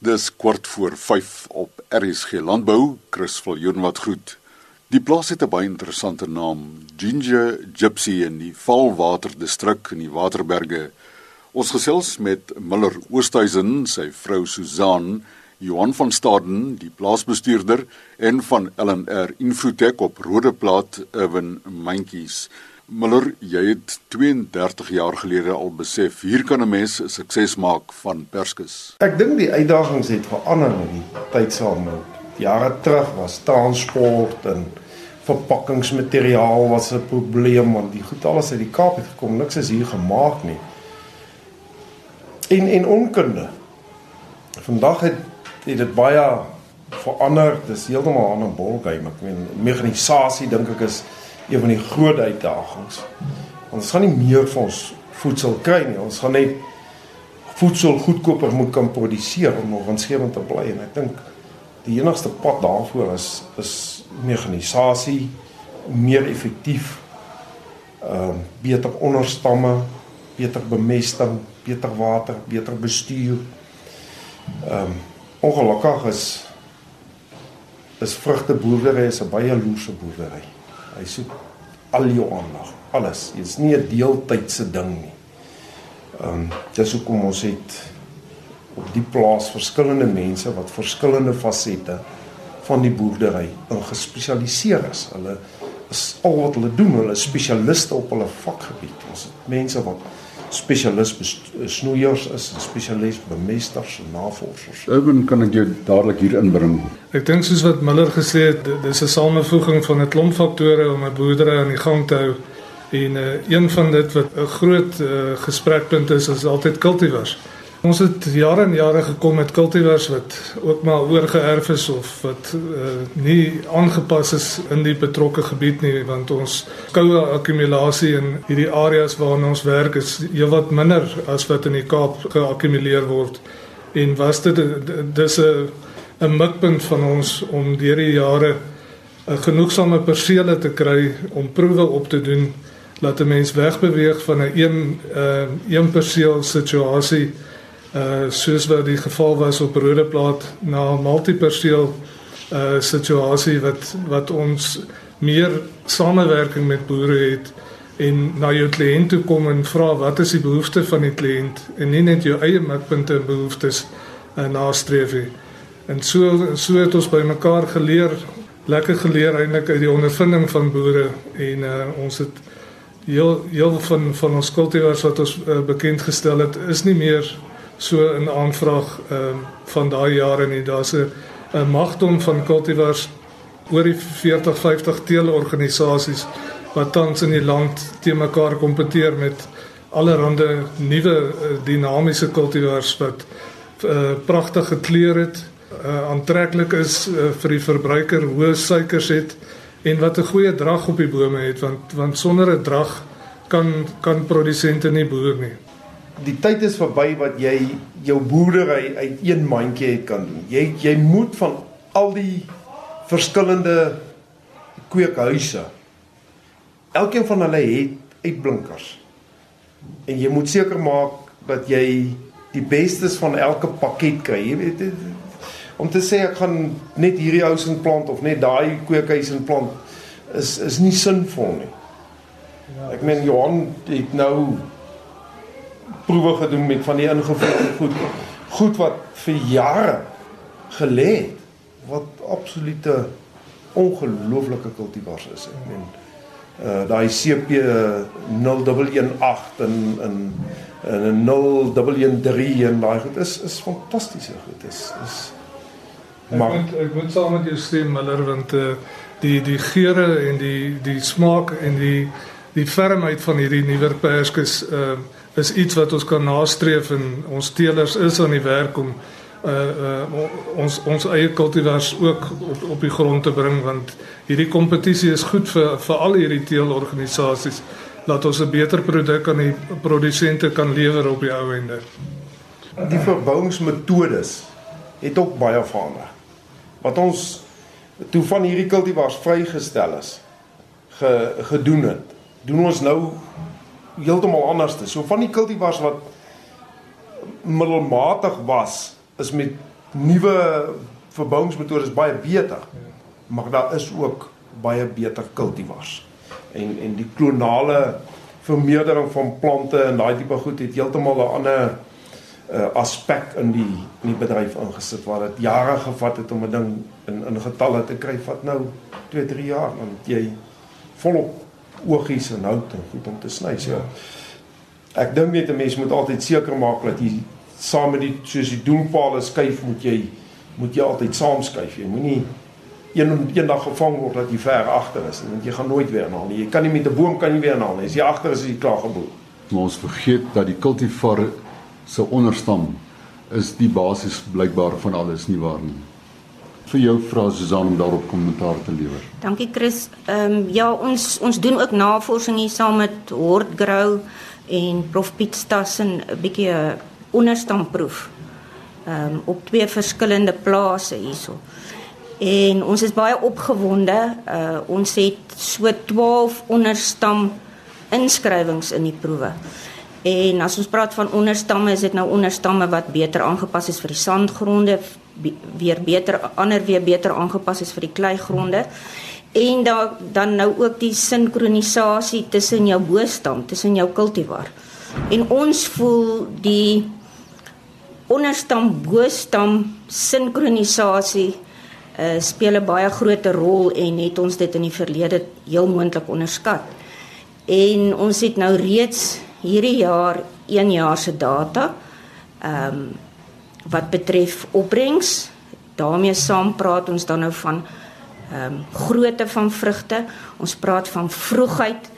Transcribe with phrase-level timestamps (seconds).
[0.00, 4.38] Dis kwart voor 5 op RSG Landbou, Chris Viljoen wat groet.
[4.88, 10.10] Die plaas het 'n baie interessante naam, Ginger Gypsy in die Valwater distrik in die
[10.10, 10.90] Waterberge.
[11.52, 15.22] Ons gesels met Miller Oosthuizen, sy vrou Susan,
[15.58, 17.86] Johan van Staden, die plaasbestuurder
[18.16, 22.48] en van LNR Infotech op Rodeplaat, Ewen Mentjies.
[22.90, 28.26] Miller, jy het 32 jaar gelede al besef hier kan 'n mens sukses maak van
[28.30, 28.94] perskes.
[28.98, 31.86] Ek dink die uitdagings het verander met die tyd saam.
[32.36, 34.66] Jare terug was transport en
[35.22, 39.68] verpakkingsmateriaal was 'n probleem want die goed alles uit die Kaap het gekom, niks is
[39.68, 40.58] hier gemaak nie.
[42.48, 43.48] En en onkunde.
[44.60, 45.18] Vandag het
[45.64, 46.38] het dit baie
[46.88, 47.56] verander.
[47.66, 49.08] Dis heeltemal 'n ander ballgame.
[49.08, 51.02] Ek meen mekanisasie dink ek is
[51.50, 53.02] een van die groot uitdagings.
[53.70, 54.80] Ons gaan nie meer vir ons
[55.20, 55.98] voedsel kry nie.
[56.00, 56.56] Ons gaan net
[57.60, 61.18] voedsel goedkoper moet kan produseer om nog winsgewend te bly en ek dink
[61.84, 63.28] die enigste pad daarvoor is
[63.60, 63.72] is
[64.24, 65.28] mekanisasie
[65.88, 66.98] meer effektief
[68.00, 69.74] ehm uh, beter onderstamme,
[70.36, 73.36] beter bemesting, beter water, beter bestuur.
[74.64, 74.94] Ehm um,
[75.40, 76.22] ongelukkig is
[78.00, 80.42] is vrugteboerdery is 'n baie loose boerdery.
[80.96, 81.32] Hy soek
[81.90, 83.32] al jou aandag, alles.
[83.36, 85.14] Dit's nie 'n deeltydse ding nie.
[86.20, 87.82] Ehm um, dis hoekom ons het
[88.74, 91.98] op die plaas verskillende mense wat verskillende fasette
[92.62, 95.08] van die boerdery in gespesialiseer is.
[95.12, 95.38] Hulle
[95.90, 99.06] is al wat hulle doen, hulle is spesialiste op hulle vakgebied.
[99.10, 99.96] Ons het mense wat
[100.50, 101.14] spesialis
[101.66, 104.86] snoeiers is, spesialis bemesters en navorsers.
[104.88, 106.80] Urban kan ek jou dadelik hier inbring.
[107.14, 111.04] Ek dink soos wat Miller gesê het, dis 'n samevoeging van 'n klomp faktore om
[111.04, 112.34] 'n boerdery aan die gang te hou.
[112.90, 117.38] En uh, een van dit wat 'n groot uh, gesprekpunt is, is altyd kultivars.
[117.80, 122.50] Ons het jare en jare gekom met kultivars wat ook maar oorgeerf is of wat
[122.52, 126.58] uh, nie aangepas is in die betrokke gebied nie want ons
[126.92, 131.86] koue akkumulasie in hierdie areas waarin ons werk is heelwat minder as wat in die
[131.88, 133.40] Kaap geakkumuleer word.
[133.96, 134.60] En was dit
[135.16, 135.70] dis 'n
[136.20, 138.56] 'n mikpunt van ons om deur die jare
[139.26, 142.52] 'n genoegsame persele te kry om proewe op te doen
[143.00, 147.32] laat 'n mens wegbeweeg van 'n een uh, een perseel situasie
[147.94, 151.94] uh soos wat die geval was op Rodeplaat na multiperseel
[152.52, 154.78] uh situasie wat wat ons
[155.18, 157.52] meer samewerking met boere het
[158.00, 161.60] en na jou kliënt toe kom en vra wat is die behoefte van die kliënt
[161.76, 163.84] en nie net jou eie mikpunte en behoeftes
[164.36, 165.28] uh, nastreef nie.
[165.90, 168.14] En so so het ons by mekaar geleer,
[168.70, 172.40] lekker geleer eintlik uit die ondervinding van boere en uh ons het
[173.04, 177.26] heel heel van van ons kultivars wat ons uh, bekend gestel het is nie meer
[177.80, 180.62] so 'n aanvraag ehm um, van daai jare nie.
[180.62, 183.08] Daar's 'n magdom van kultivars
[183.70, 186.26] oor die 40 50 teelorganisasies
[186.74, 189.48] wat tans in die land te mekaar kompeteer met
[189.90, 193.24] allerlei nuwe uh, dinamiese kultivars wat
[193.84, 195.44] uh, pragtige kleure het,
[195.84, 199.36] uh, aantreklik is uh, vir die verbruiker, hoë suikers het
[199.82, 203.02] en wat 'n goeie drag op die bome het want want sonder 'n drag
[203.48, 205.69] kan kan produsente nie boer nie
[206.24, 207.56] die tyd is verby wat jy
[208.06, 210.44] jou boerdery uit een mandjie uit kan doen.
[210.52, 211.60] Jy jy moet van
[211.96, 212.42] al die
[213.10, 213.76] verskillende
[214.90, 215.64] kweekhuise
[216.92, 218.98] elkeen van hulle het uitblinkers.
[220.06, 221.84] En jy moet seker maak dat jy
[222.50, 224.40] die bestes van elke pakket kry.
[224.50, 224.82] Jy weet
[225.80, 226.56] om te sê ek gaan
[227.00, 229.72] net hierdie huis in plant of net daai kweekhuis in plant
[230.36, 231.70] is is nie sinvol nie.
[232.76, 234.58] Ja, ek meen Johan het nou
[236.10, 237.96] proewe gedoen met van die ingevoerde goed.
[238.50, 239.96] Goed wat vir jare
[240.80, 243.06] gelê het wat absolute
[243.72, 245.48] ongelooflike kultivars is.
[245.50, 245.88] Ek meen
[246.60, 247.54] uh daai CP
[248.42, 250.16] 0118 en in
[250.90, 254.64] en 0113 en daai goed is is fantastiese goed.
[254.68, 255.20] Is is
[256.36, 258.74] maar ek moet, ek moet saam met jou stem Miller want uh
[259.20, 262.08] die die geure en die die smaak en die
[262.52, 264.98] die fermheid van hierdie nuwer perskes uh
[265.34, 268.94] is iets wat ons kan nastreef en ons teelers is aan die werk om
[269.44, 270.24] uh, uh
[270.56, 273.94] ons ons eie kultivars ook op op die grond te bring want
[274.26, 277.62] hierdie kompetisie is goed vir vir al hierdie teelorganisasies
[278.06, 281.78] laat ons 'n beter produk aan die produsente kan lewer op die ou ende.
[282.88, 284.42] Die verbouingsmetodes
[285.00, 286.08] het ook baie verander.
[286.80, 287.42] Wat ons
[288.10, 290.20] toe van hierdie kultivars vrygestel is
[290.88, 293.12] ge, gedoen het, doen ons nou
[294.02, 294.86] heeltemal anders te.
[294.86, 296.00] So van die kultivars wat
[297.42, 299.56] middelmatig was, is met
[299.92, 300.36] nuwe
[301.08, 302.62] verbouingsmetodes baie beter.
[303.26, 304.30] Maar daar is ook
[304.60, 306.00] baie beter kultivars.
[306.52, 308.00] En en die klonale
[308.42, 311.78] vermeerdering van plante en daai tipe goed het heeltemal 'n ander
[312.52, 316.50] uh, aspek in die in die bedryf ingesit waar dit jare gevat het om 'n
[316.50, 316.68] ding
[317.04, 318.60] in in getalle te kry vat nou
[319.08, 320.32] 2 3 jaar dan jy
[320.96, 321.49] volop
[321.86, 323.82] oogies en hout en goed om te sny so
[324.94, 327.12] ek dink net 'n mens moet altyd seker maak dat jy
[327.58, 330.08] saam met die soos die doelpale skuif moet jy
[330.56, 332.22] moet jy altyd saam skuif jy moenie
[332.94, 336.24] een eendag gevang word dat jy ver agter is en jy gaan nooit weer na
[336.26, 336.38] nie.
[336.38, 337.86] Jy kan nie met 'n boom kan nie weer na nie.
[337.86, 339.08] As jy agter is is jy klaar geboel
[339.50, 341.24] maar ons vergeet dat die kultivar
[341.90, 342.68] se onderstam
[343.34, 345.74] is die basis blykbaar van alles nie waar nie.
[346.70, 349.02] Vir jou vra Susan om daarop kommentaar te lewer.
[349.22, 349.88] Dankie Chris.
[350.06, 353.98] Ehm um, ja, ons ons doen ook navorsing hier saam met Hortgrow
[354.46, 356.78] en Prof Piet Stassen 'n bietjie 'n
[357.10, 358.08] onderstamproef.
[358.86, 361.38] Ehm um, op twee verskillende plase hierso.
[362.18, 364.16] En ons is baie opgewonde.
[364.28, 367.32] Uh ons het so 12 onderstam
[367.90, 369.32] inskrywings in die proewe.
[370.02, 373.92] En as ons praat van onderstamme, is dit nou onderstamme wat beter aangepas is vir
[373.92, 374.78] die sandgronde,
[375.60, 378.64] weer beter ander weer beter aangepas is vir die kleigronde.
[379.36, 384.48] En dan dan nou ook die sinkronisasie tussen jou boostam, tussen jou kultivar.
[385.10, 386.88] En ons voel die
[388.10, 391.34] onderstam boostam sinkronisasie
[392.00, 396.08] uh, speel 'n baie groot rol en het ons dit in die verlede heel moontlik
[396.08, 396.62] onderskat.
[397.46, 401.74] En ons het nou reeds hierdie jaar 1 jaar se data
[402.40, 402.90] ehm um,
[403.70, 405.30] wat betref opbrengs.
[405.74, 407.62] daarmee saam praat ons dan nou van
[408.32, 410.04] ehm um, grootte van vrugte.
[410.36, 411.90] Ons praat van vroegheid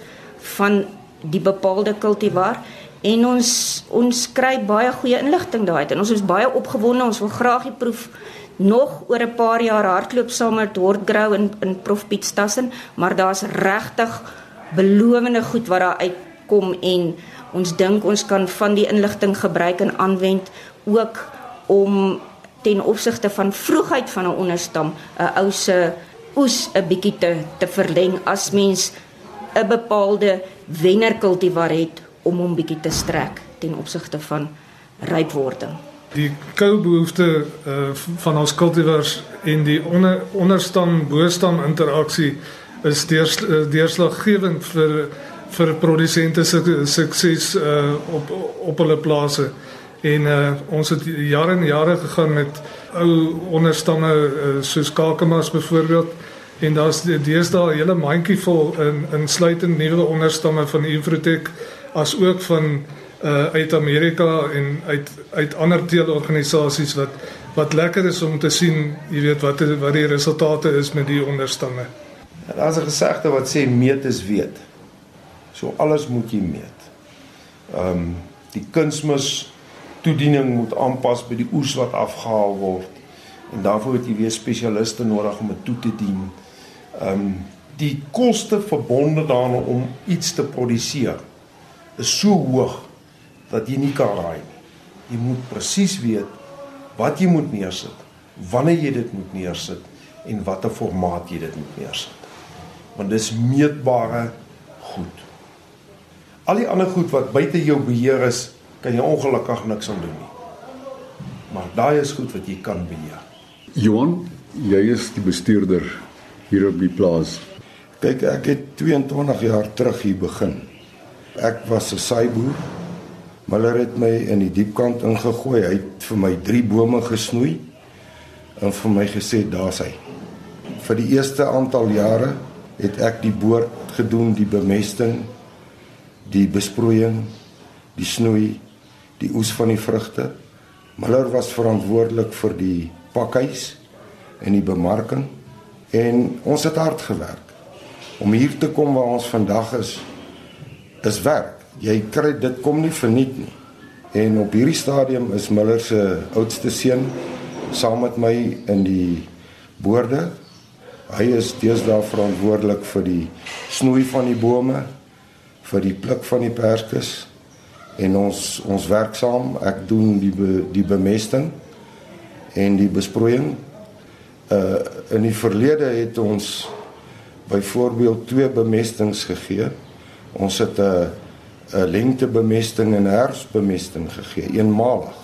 [0.56, 0.84] van
[1.20, 2.58] die bepaalde kultivar
[3.00, 7.04] en ons ons kry baie goeie inligting daai uit en ons is baie opgewonde.
[7.04, 8.08] Ons wil graag die proef
[8.56, 13.16] nog oor 'n paar jaar hardloop saam met Hortgrow en in Prof Piet Stassen, maar
[13.16, 14.22] daar's regtig
[14.74, 15.96] belowende goed wat daar
[16.52, 17.14] uitkom en
[17.52, 20.48] Ons dink ons kan van die inligting gebruik en aanwend
[20.88, 21.18] ook
[21.68, 22.20] om
[22.64, 25.92] ten opsigte van vroegheid van 'n onderstam 'n ou se
[26.36, 28.92] oes 'n bietjie te te verleng as mens
[29.54, 34.48] 'n bepaalde wennerkultivar het om hom bietjie te strek ten opsigte van
[35.00, 35.72] rypwording.
[36.14, 42.38] Die koubehoefte uh, van ons kultivars en die onder, onderstam boestam interaksie
[42.82, 45.08] is deurs, uh, deurslaggewend vir
[45.52, 48.30] vir produsente se sukses uh op
[48.72, 49.50] op hulle plase.
[50.00, 52.62] En uh ons het jare en jare gegaan met
[52.92, 56.12] ou onderstamme uh, soos Kakamas byvoorbeeld
[56.60, 61.50] en daar's deesdae 'n hele mandjie vol in insluitend nuwe onderstamme van Evrotech
[61.92, 62.84] as ook van
[63.24, 67.08] uh uit Amerika en uit uit ander teelorganisasies wat
[67.54, 71.24] wat lekker is om te sien, jy weet wat wat die resultate is met die
[71.24, 71.86] onderstamme.
[72.56, 74.71] Daar's 'n gesegde wat sê meet is weet.
[75.52, 76.90] So alles moet jy meet.
[77.74, 78.12] Ehm um,
[78.52, 79.48] die kunsmis
[80.04, 82.98] toediening moet aanpas by die oes wat afgehaal word
[83.56, 86.26] en daarvoor het jy weer spesialiste nodig om dit toe te dien.
[87.00, 87.34] Ehm um,
[87.80, 91.16] die koste verbonde daaraan om iets te produseer
[91.98, 92.76] is so hoog
[93.50, 94.60] dat jy nie kan raai nie.
[95.12, 96.38] Jy moet presies weet
[96.98, 97.96] wat jy moet neersit,
[98.52, 102.28] wanneer jy dit moet neersit en watter formaat jy dit moet neersit.
[102.96, 104.28] Want dis meetbare
[104.92, 105.24] goed.
[106.52, 108.50] Al die ander goed wat buite jou beheer is,
[108.84, 110.26] kan jy ongelukkig niks aan doen nie.
[111.54, 113.22] Maar daai is goed wat jy kan beheer.
[113.72, 114.18] Johan,
[114.68, 115.86] jy is die bestuurder
[116.50, 117.38] hier op die plaas.
[118.04, 120.54] Kyk, ek het 22 jaar terug hier begin.
[121.40, 122.52] Ek was 'n saaiboer.
[123.48, 125.64] Muller het my in die diepkant ingegooi.
[125.64, 127.60] Hy het vir my 3 bome gesnoei
[128.60, 129.94] en vir my gesê daar's hy.
[130.82, 132.34] Vir die eerste aantal jare
[132.76, 135.24] het ek die boord gedoen, die bemesting,
[136.30, 137.22] die besproeiing,
[137.98, 138.60] die snoei,
[139.22, 140.30] die oes van die vrugte.
[141.00, 143.72] Miller was verantwoordelik vir die pakhuis
[144.42, 145.26] en die bemarking
[145.92, 147.50] en ons het hard gewerk.
[148.22, 149.96] Om hier te kom waar ons vandag is
[151.02, 151.58] is werk.
[151.82, 153.50] Jy kry dit kom nie verniet nie.
[154.14, 155.98] En op hierdie stadium is Miller se
[156.36, 157.06] oudste seun
[157.72, 158.32] saam met my
[158.70, 159.22] in die
[159.82, 160.28] boorde.
[161.12, 163.22] Hy is deesdae verantwoordelik vir die
[163.72, 164.84] snoei van die bome,
[165.72, 167.26] vir die pluk van die perskes
[168.00, 169.56] en ons ons werk saam.
[169.64, 171.50] Ek doen die be, die bemesting
[172.54, 173.54] en die besproeiing.
[174.52, 174.80] Uh
[175.12, 176.68] in die verlede het ons
[177.52, 179.68] byvoorbeeld twee bemestings gegee.
[180.32, 181.10] Ons het 'n
[181.72, 185.16] 'n lengtebemesting en herfsbemesting gegee, eenmalig.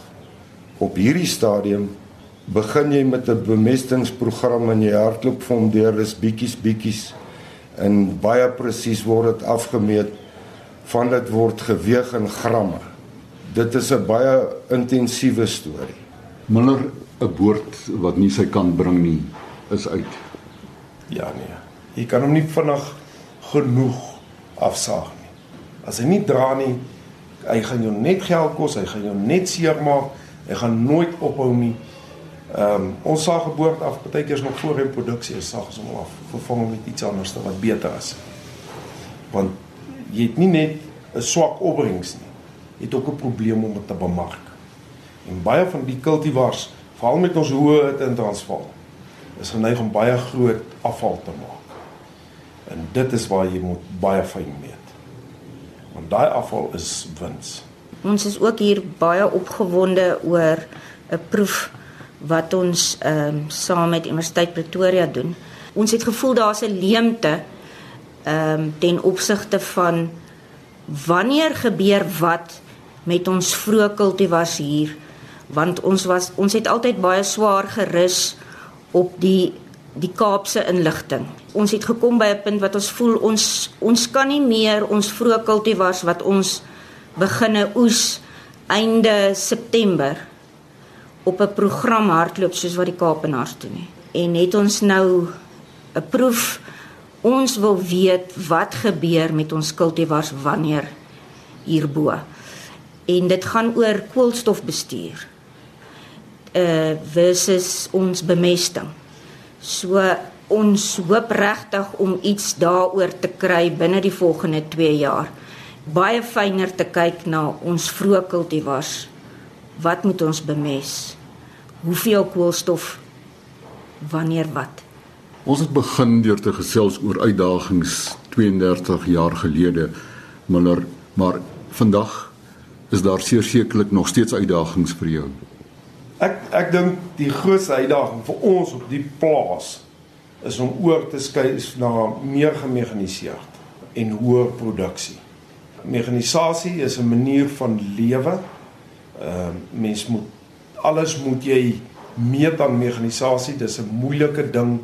[0.78, 1.90] Op hierdie stadium
[2.44, 7.14] begin jy met 'n bemestingsprogram en jy hardloop vir hom deur dis bietjies bietjies
[7.76, 10.08] en baie presies word dit afgemeet
[10.88, 12.80] van dit word geweeg in gramme.
[13.52, 16.00] Dit is 'n baie intensiewe storie.
[16.46, 16.90] Miller
[17.20, 19.22] 'n boord wat nie sy kan bring nie
[19.70, 20.12] is uit.
[21.08, 21.56] Ja nee.
[21.94, 22.94] Jy kan hom nie vinnig
[23.40, 23.98] genoeg
[24.54, 25.30] afsaag nie.
[25.84, 26.78] As hy nie dra nie,
[27.48, 30.12] hy gaan jou net geld kos, hy gaan jou net seermaak,
[30.46, 31.74] hy gaan nooit ophou nie.
[32.54, 36.12] Ehm um, ons saag geboord af, partykeers nog voor in produksie, ons saag hom af,
[36.30, 38.14] vervang hom met iets anders wat beter is.
[39.30, 39.50] Want
[40.12, 40.76] jy het nie net
[41.14, 42.30] 'n swak opbrengs nie.
[42.78, 44.44] Jy het ook 'n probleem om dit te bemark.
[45.28, 48.70] En baie van die kultivars, veral met ons hoë in Transvaal,
[49.40, 51.68] is geneig om baie groot afval te maak.
[52.68, 54.86] En dit is waar jy moet baie fyn meet.
[55.92, 57.62] Want daai afval is wins.
[58.02, 60.66] Ons is ook hier baie opgewonde oor
[61.10, 61.70] 'n proef
[62.18, 65.34] wat ons ehm um, saam met Universiteit Pretoria doen.
[65.72, 67.40] Ons het gevoel daar's 'n leemte
[68.28, 70.08] ehm um, ten opsigte van
[71.06, 72.60] wanneer gebeur wat
[73.08, 74.96] met ons vroeë kultivars hier
[75.48, 78.36] want ons was ons het altyd baie swaar gerus
[78.92, 79.52] op die
[79.98, 81.24] die Kaapse inligting.
[81.58, 85.12] Ons het gekom by 'n punt wat ons voel ons ons kan nie meer ons
[85.12, 86.62] vroeë kultivars wat ons
[87.16, 88.20] beginne oes
[88.68, 90.16] einde September
[91.24, 93.88] op 'n program hardloop soos wat die Kaapenaars doen nie.
[94.12, 95.28] En het ons nou
[95.94, 96.60] 'n proef
[97.26, 100.88] ons wil weet wat gebeur met ons kultivars wanneer
[101.64, 102.14] hierbo.
[103.08, 105.26] En dit gaan oor koolstofbestuur.
[106.56, 108.88] Uh versus ons bemesting.
[109.60, 110.00] So
[110.48, 115.28] ons hoop regtig om iets daaroor te kry binne die volgende 2 jaar.
[115.84, 119.08] Baie fyner te kyk na ons vroeë kultivars.
[119.82, 121.18] Wat moet ons bemest?
[121.80, 122.98] hoeveel koolstof
[124.10, 124.82] wanneer wat.
[125.48, 127.92] Ons het begin deur te gesels oor uitdagings
[128.34, 129.86] 32 jaar gelede,
[130.44, 130.82] Miller,
[131.16, 131.38] maar
[131.72, 132.32] vandag
[132.92, 135.28] is daar sekerlik nog steeds uitdagings vir jou.
[136.20, 139.70] Ek ek dink die grootste uitdaging vir ons op die plaas
[140.44, 145.16] is om oor te skuif na meer gemekaniseerd en hoër produksie.
[145.88, 148.36] Mekanisasie is 'n manier van lewe.
[149.16, 150.28] Ehm uh, mens moet
[150.84, 151.80] alles moet jy
[152.14, 153.56] meet aan mekanisasie.
[153.56, 154.80] Dis 'n moeilike ding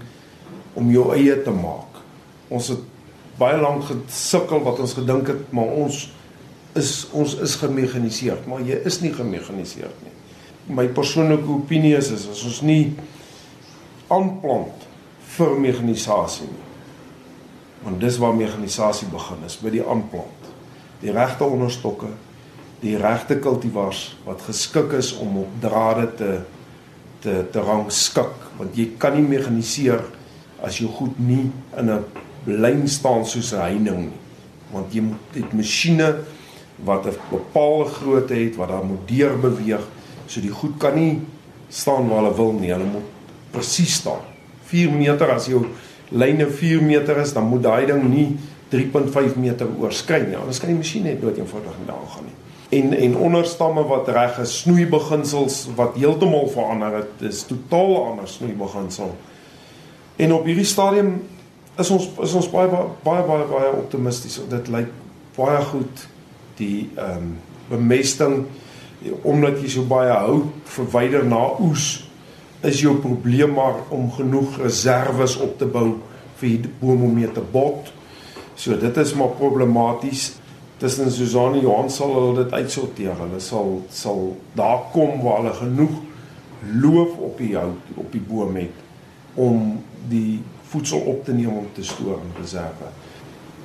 [0.74, 2.00] om jou eie te maak.
[2.52, 2.82] Ons het
[3.38, 6.08] baie lank gesukkel wat ons gedink het maar ons
[6.78, 10.14] is ons is gemekaniseer, maar jy is nie gemekaniseer nie.
[10.74, 12.94] My persoonlike opinie is, is as ons nie
[14.12, 14.86] aanplant
[15.36, 16.70] vir mekanisasie nie.
[17.84, 20.50] Want dis waar mekanisasie begin is, by die aanplant.
[21.02, 22.10] Die regte onderstokke,
[22.84, 26.32] die regte kultivars wat geskik is om op drade te
[27.24, 30.02] te te rangskik want jy kan nie mekaniseer
[30.64, 32.04] as jy goed nie in 'n
[32.46, 34.20] lyn staan soos 'n heining nie
[34.72, 36.14] want jy moet dit masjiene
[36.84, 39.84] wat 'n bepaalde grootte het wat daar moet deur beweeg
[40.26, 41.20] so die goed kan nie
[41.68, 43.08] staan waar hulle wil nie hulle moet
[43.50, 44.24] presies staan
[44.64, 45.66] 4 meter as jou
[46.10, 48.36] lyne 4 meter is dan moet daai ding nie
[48.68, 52.44] 3.5 meter oorskry nie anders kan die masjien net dood eenvoudig nie daar gaan nie
[52.74, 57.22] en en onderstamme wat reg is, snoeibeginsels wat heeltemal verander het.
[57.30, 59.14] Is totaal anders snoeibeginsel.
[60.16, 61.16] En op hierdie stadium
[61.78, 64.38] is ons is ons baie baie baie baie, baie optimisties.
[64.50, 64.92] Dit lyk
[65.34, 66.06] baie goed
[66.60, 68.44] die ehm um, bemesting
[69.24, 72.04] omdat jy so baie hout verwyder na oes
[72.64, 75.96] is jou probleem maar om genoeg reserves op te bou
[76.40, 77.90] vir die boom om mee te bot.
[78.54, 80.34] So dit is maar problematies
[80.78, 83.16] tussen Susanne en Johan sal hulle dit uitsorteer.
[83.18, 85.98] Hulle sal sal daar kom waar hulle genoeg
[86.84, 88.83] loof op die hout op die boom het
[89.34, 92.90] om die voedsel op te neem om te stoor in reserve.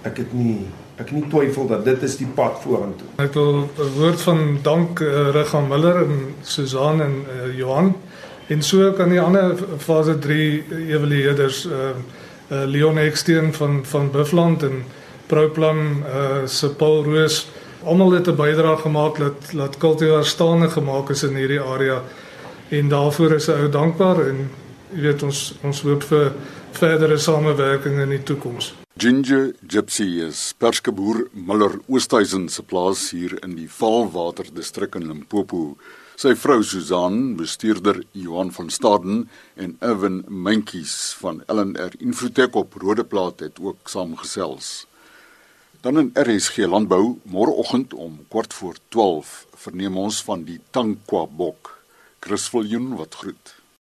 [0.02, 0.68] Ek het nie
[1.00, 3.08] ek nie twyfel dat dit is die pad vorentoe.
[3.24, 7.96] Ek wil 'n woord van dank uh, rig aan Miller en Susanne en uh, Johan
[8.48, 11.94] en so kan die ander fase 3 evalueerders uh,
[12.52, 14.84] uh, Leon Eksteen van van Buffland en
[15.30, 17.48] Proplan uh se Paul Roos
[17.84, 22.02] almal het 'n bydrae gemaak dat laat kultivar staande gemaak is in hierdie area
[22.70, 24.50] en daarvoor is ek dankbaar en
[24.94, 26.32] jy weet ons ons hoop vir
[26.78, 28.74] verdere samewerking in die toekoms.
[29.00, 35.78] Ginger Gypsy is perskeboer Miller Oosthuizen se plaas hier in die Valwater distrik in Limpopo.
[36.20, 39.22] Sy vrou Susan, bestuurder Johan van Staden
[39.56, 44.90] en Evan Mentjies van LNR Infotech op Rodeplaat het ook saamgesels.
[45.80, 51.78] Dan in RSG Landbou môreoggend om kort voor 12 verneem ons van die Tankwa bok.
[52.20, 53.59] Chris Viljoen wat groet.